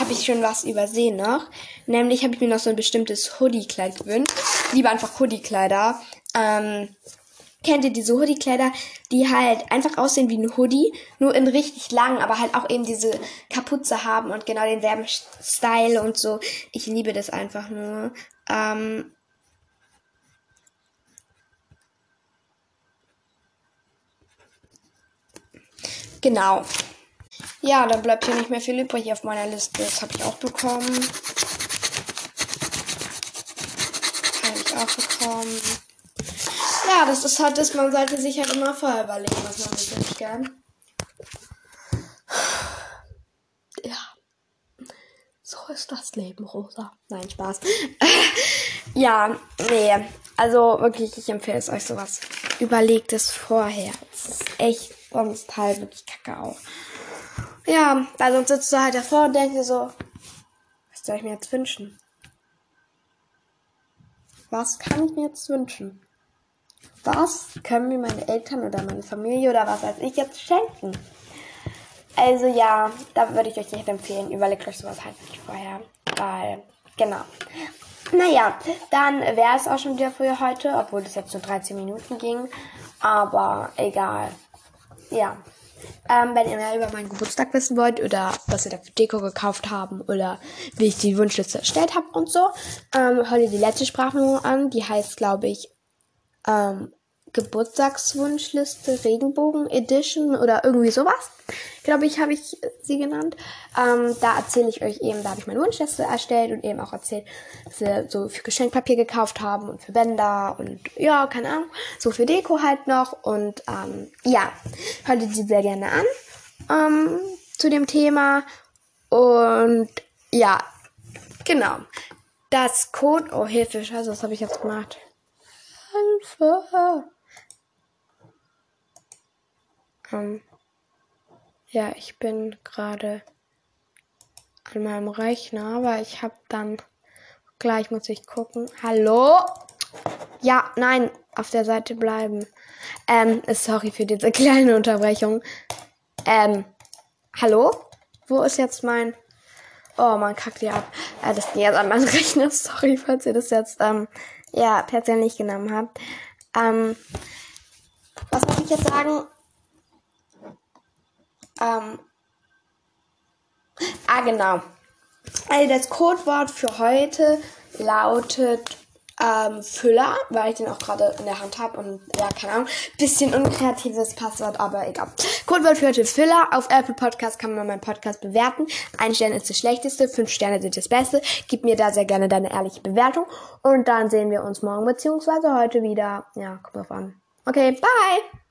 habe 0.00 0.12
ich 0.12 0.24
schon 0.24 0.42
was 0.42 0.64
übersehen 0.64 1.16
noch. 1.16 1.46
Nämlich 1.86 2.24
habe 2.24 2.34
ich 2.34 2.40
mir 2.40 2.48
noch 2.48 2.58
so 2.58 2.70
ein 2.70 2.76
bestimmtes 2.76 3.38
Hoodie-Kleid 3.38 3.98
gewünscht. 3.98 4.32
Ich 4.68 4.72
liebe 4.72 4.88
einfach 4.88 5.20
Hoodie-Kleider. 5.20 6.00
Ähm, 6.34 6.96
kennt 7.64 7.84
ihr 7.84 7.90
diese 7.92 8.14
Hoodie-Kleider, 8.14 8.72
die 9.10 9.28
halt 9.28 9.70
einfach 9.72 9.98
aussehen 9.98 10.28
wie 10.28 10.38
ein 10.38 10.56
Hoodie, 10.56 10.92
nur 11.18 11.34
in 11.34 11.48
richtig 11.48 11.90
lang, 11.90 12.18
aber 12.18 12.38
halt 12.38 12.54
auch 12.54 12.70
eben 12.70 12.84
diese 12.84 13.18
Kapuze 13.50 14.04
haben 14.04 14.30
und 14.30 14.46
genau 14.46 14.62
denselben 14.62 15.06
Style 15.06 16.02
und 16.02 16.16
so. 16.16 16.40
Ich 16.72 16.86
liebe 16.86 17.12
das 17.12 17.30
einfach 17.30 17.68
nur. 17.68 18.12
Ähm, 18.48 19.12
genau. 26.20 26.64
Ja, 27.60 27.86
dann 27.86 28.02
bleibt 28.02 28.24
hier 28.24 28.36
nicht 28.36 28.50
mehr 28.50 28.60
viel 28.60 28.78
übrig 28.78 29.12
auf 29.12 29.24
meiner 29.24 29.50
Liste. 29.50 29.82
Das 29.82 30.00
habe 30.00 30.12
ich 30.16 30.22
auch 30.22 30.36
bekommen. 30.36 31.08
Habe 34.44 34.58
ich 34.58 34.76
auch 34.76 34.96
bekommen. 34.96 35.87
Ja, 36.88 37.04
das 37.04 37.24
ist 37.24 37.38
halt 37.38 37.58
das, 37.58 37.74
man 37.74 37.92
sollte 37.92 38.18
sich 38.18 38.38
halt 38.38 38.54
immer 38.54 38.72
vorher 38.74 39.04
überlegen, 39.04 39.36
was 39.44 39.58
man 39.58 39.78
wünscht, 39.78 40.18
gell? 40.18 40.42
Ja. 43.84 43.98
So 45.42 45.58
ist 45.72 45.92
das 45.92 46.12
Leben, 46.16 46.44
Rosa. 46.44 46.92
Nein, 47.08 47.28
Spaß. 47.28 47.60
ja, 48.94 49.36
nee. 49.68 50.06
Also 50.36 50.80
wirklich, 50.80 51.16
ich 51.18 51.28
empfehle 51.28 51.58
es 51.58 51.68
euch 51.68 51.84
sowas. 51.84 52.20
Überlegt 52.58 53.12
es 53.12 53.30
vorher. 53.30 53.92
Es 54.12 54.26
ist 54.28 54.44
echt 54.58 54.94
sonst 55.10 55.56
halt 55.56 55.80
wirklich 55.80 56.06
kacke 56.06 56.40
auch. 56.40 56.56
Ja, 57.66 58.06
weil 58.16 58.32
sonst 58.32 58.48
sitzt 58.48 58.72
du 58.72 58.80
halt 58.80 58.94
davor 58.94 59.26
und 59.26 59.34
denkst 59.34 59.54
dir 59.54 59.64
so, 59.64 59.92
was 60.90 61.02
soll 61.04 61.16
ich 61.16 61.22
mir 61.22 61.32
jetzt 61.32 61.52
wünschen? 61.52 61.98
Was 64.50 64.78
kann 64.78 65.04
ich 65.04 65.12
mir 65.12 65.26
jetzt 65.26 65.48
wünschen? 65.50 66.07
Was 67.04 67.50
können 67.62 67.88
mir 67.88 67.98
meine 67.98 68.28
Eltern 68.28 68.64
oder 68.64 68.82
meine 68.82 69.02
Familie 69.02 69.50
oder 69.50 69.66
was 69.66 69.82
weiß 69.82 69.96
ich 70.00 70.16
jetzt 70.16 70.40
schenken? 70.40 70.92
Also 72.16 72.46
ja, 72.46 72.90
da 73.14 73.32
würde 73.34 73.48
ich 73.48 73.58
euch 73.58 73.70
nicht 73.72 73.88
empfehlen. 73.88 74.32
Überlegt 74.32 74.66
euch 74.66 74.78
sowas 74.78 75.04
halt 75.04 75.14
nicht 75.22 75.38
vorher. 75.38 75.80
Weil, 76.16 76.62
genau. 76.96 77.20
Naja, 78.12 78.58
dann 78.90 79.20
wäre 79.20 79.56
es 79.56 79.68
auch 79.68 79.78
schon 79.78 79.96
wieder 79.96 80.10
für 80.10 80.40
heute, 80.40 80.74
obwohl 80.74 81.02
es 81.02 81.14
jetzt 81.14 81.32
nur 81.32 81.42
13 81.42 81.76
Minuten 81.76 82.18
ging. 82.18 82.48
Aber 83.00 83.70
egal. 83.76 84.30
Ja. 85.10 85.36
Ähm, 86.10 86.34
wenn 86.34 86.50
ihr 86.50 86.56
mehr 86.56 86.74
über 86.74 86.90
meinen 86.92 87.08
Geburtstag 87.08 87.54
wissen 87.54 87.76
wollt 87.76 88.02
oder 88.02 88.32
was 88.48 88.64
ihr 88.64 88.72
da 88.72 88.78
für 88.78 88.90
Deko 88.90 89.20
gekauft 89.20 89.70
haben 89.70 90.00
oder 90.00 90.40
wie 90.74 90.86
ich 90.86 90.98
die 90.98 91.16
Wunschliste 91.16 91.58
erstellt 91.58 91.94
habe 91.94 92.08
und 92.12 92.28
so, 92.28 92.48
ähm, 92.94 93.30
hört 93.30 93.40
ihr 93.40 93.50
die 93.50 93.58
letzte 93.58 93.86
Sprachmemo 93.86 94.38
an. 94.38 94.70
Die 94.70 94.82
heißt, 94.82 95.16
glaube 95.16 95.46
ich, 95.46 95.68
ähm, 96.46 96.92
Geburtstagswunschliste 97.32 99.04
Regenbogen 99.04 99.68
Edition 99.68 100.34
oder 100.36 100.64
irgendwie 100.64 100.90
sowas. 100.90 101.30
Glaube 101.82 102.06
ich, 102.06 102.20
habe 102.20 102.32
ich 102.32 102.56
sie 102.82 102.98
genannt. 102.98 103.36
Ähm, 103.76 104.14
da 104.20 104.36
erzähle 104.36 104.68
ich 104.68 104.82
euch 104.82 105.00
eben, 105.00 105.22
da 105.22 105.30
habe 105.30 105.40
ich 105.40 105.46
meine 105.46 105.60
Wunschliste 105.60 106.02
erstellt 106.04 106.52
und 106.52 106.64
eben 106.64 106.80
auch 106.80 106.92
erzählt, 106.92 107.26
dass 107.64 107.80
wir 107.80 108.06
so 108.08 108.28
für 108.28 108.42
Geschenkpapier 108.42 108.96
gekauft 108.96 109.40
haben 109.40 109.68
und 109.68 109.82
für 109.82 109.92
Bänder 109.92 110.56
und 110.58 110.80
ja, 110.96 111.26
keine 111.26 111.48
Ahnung, 111.48 111.70
so 111.98 112.10
für 112.10 112.26
Deko 112.26 112.60
halt 112.62 112.86
noch. 112.86 113.24
Und 113.24 113.62
ähm, 113.68 114.10
ja, 114.24 114.52
hört 115.04 115.22
ihr 115.22 115.28
die 115.28 115.42
sehr 115.42 115.62
gerne 115.62 115.90
an 115.90 116.04
ähm, 116.70 117.20
zu 117.56 117.70
dem 117.70 117.86
Thema. 117.86 118.44
Und 119.08 119.88
ja, 120.30 120.58
genau. 121.44 121.78
Das 122.50 122.92
Code, 122.92 123.30
oh 123.32 123.46
Hilfe, 123.46 123.84
scheiße, 123.84 124.10
was 124.10 124.22
habe 124.22 124.32
ich 124.32 124.40
jetzt 124.40 124.62
gemacht? 124.62 124.98
Hilfe! 125.90 127.04
Ähm, 130.12 130.42
ja, 131.68 131.92
ich 131.96 132.18
bin 132.18 132.56
gerade 132.64 133.22
an 134.74 134.82
meinem 134.82 135.08
Rechner, 135.08 135.76
aber 135.76 136.00
ich 136.00 136.22
habe 136.22 136.34
dann 136.48 136.78
gleich 137.58 137.90
muss 137.90 138.08
ich 138.08 138.26
gucken. 138.26 138.70
Hallo? 138.82 139.38
Ja, 140.40 140.70
nein, 140.76 141.10
auf 141.34 141.50
der 141.50 141.64
Seite 141.64 141.94
bleiben. 141.94 142.46
Ähm, 143.06 143.42
sorry 143.48 143.90
für 143.90 144.06
diese 144.06 144.30
kleine 144.32 144.76
Unterbrechung. 144.76 145.42
Ähm, 146.26 146.64
hallo? 147.36 147.70
Wo 148.26 148.42
ist 148.42 148.58
jetzt 148.58 148.82
mein 148.82 149.14
Oh, 150.00 150.16
man 150.16 150.36
kackt 150.36 150.62
ja 150.62 150.74
ab. 150.74 150.92
Äh, 151.24 151.34
das 151.34 151.52
ging 151.52 151.62
jetzt 151.62 151.76
an 151.76 151.88
meinen 151.88 152.04
Rechner. 152.08 152.50
Sorry, 152.50 152.96
falls 152.96 153.26
ihr 153.26 153.32
das 153.32 153.50
jetzt, 153.50 153.78
ähm, 153.80 154.06
ja, 154.52 154.82
persönlich 154.82 155.36
genommen 155.36 155.74
habt. 155.74 155.98
Ähm, 156.56 156.96
was 158.30 158.46
muss 158.46 158.58
ich 158.60 158.70
jetzt 158.70 158.88
sagen? 158.88 159.26
Ähm, 161.60 161.98
ah, 164.06 164.20
genau. 164.22 164.62
Also 165.48 165.68
das 165.68 165.90
Codewort 165.90 166.50
für 166.50 166.78
heute 166.78 167.38
lautet 167.78 168.76
ähm, 169.22 169.62
Füller, 169.62 170.16
weil 170.30 170.50
ich 170.50 170.56
den 170.56 170.68
auch 170.68 170.78
gerade 170.78 171.14
in 171.18 171.24
der 171.24 171.40
Hand 171.40 171.58
habe 171.58 171.78
und 171.78 172.00
ja, 172.18 172.28
keine 172.28 172.52
Ahnung, 172.52 172.68
bisschen 172.98 173.34
unkreatives 173.34 174.14
Passwort, 174.14 174.60
aber 174.60 174.88
egal. 174.88 175.08
Codewort 175.46 175.78
für 175.78 175.88
heute 175.88 176.04
Füller. 176.04 176.48
Auf 176.52 176.68
Apple 176.70 176.94
Podcast 176.94 177.38
kann 177.38 177.54
man 177.54 177.66
meinen 177.66 177.80
Podcast 177.80 178.20
bewerten. 178.20 178.66
Ein 178.98 179.14
Stern 179.14 179.32
ist 179.32 179.50
das 179.50 179.58
Schlechteste, 179.58 180.08
fünf 180.08 180.30
Sterne 180.30 180.60
sind 180.60 180.76
das 180.76 180.88
Beste. 180.88 181.20
Gib 181.48 181.64
mir 181.64 181.76
da 181.76 181.90
sehr 181.90 182.04
gerne 182.04 182.28
deine 182.28 182.52
ehrliche 182.52 182.80
Bewertung 182.80 183.26
und 183.62 183.88
dann 183.88 184.10
sehen 184.10 184.30
wir 184.30 184.42
uns 184.44 184.62
morgen 184.62 184.86
beziehungsweise 184.86 185.54
heute 185.54 185.82
wieder. 185.82 186.26
Ja, 186.34 186.58
kommt 186.62 186.76
drauf 186.76 186.90
an. 186.90 187.20
Okay, 187.44 187.72
bye! 187.72 188.47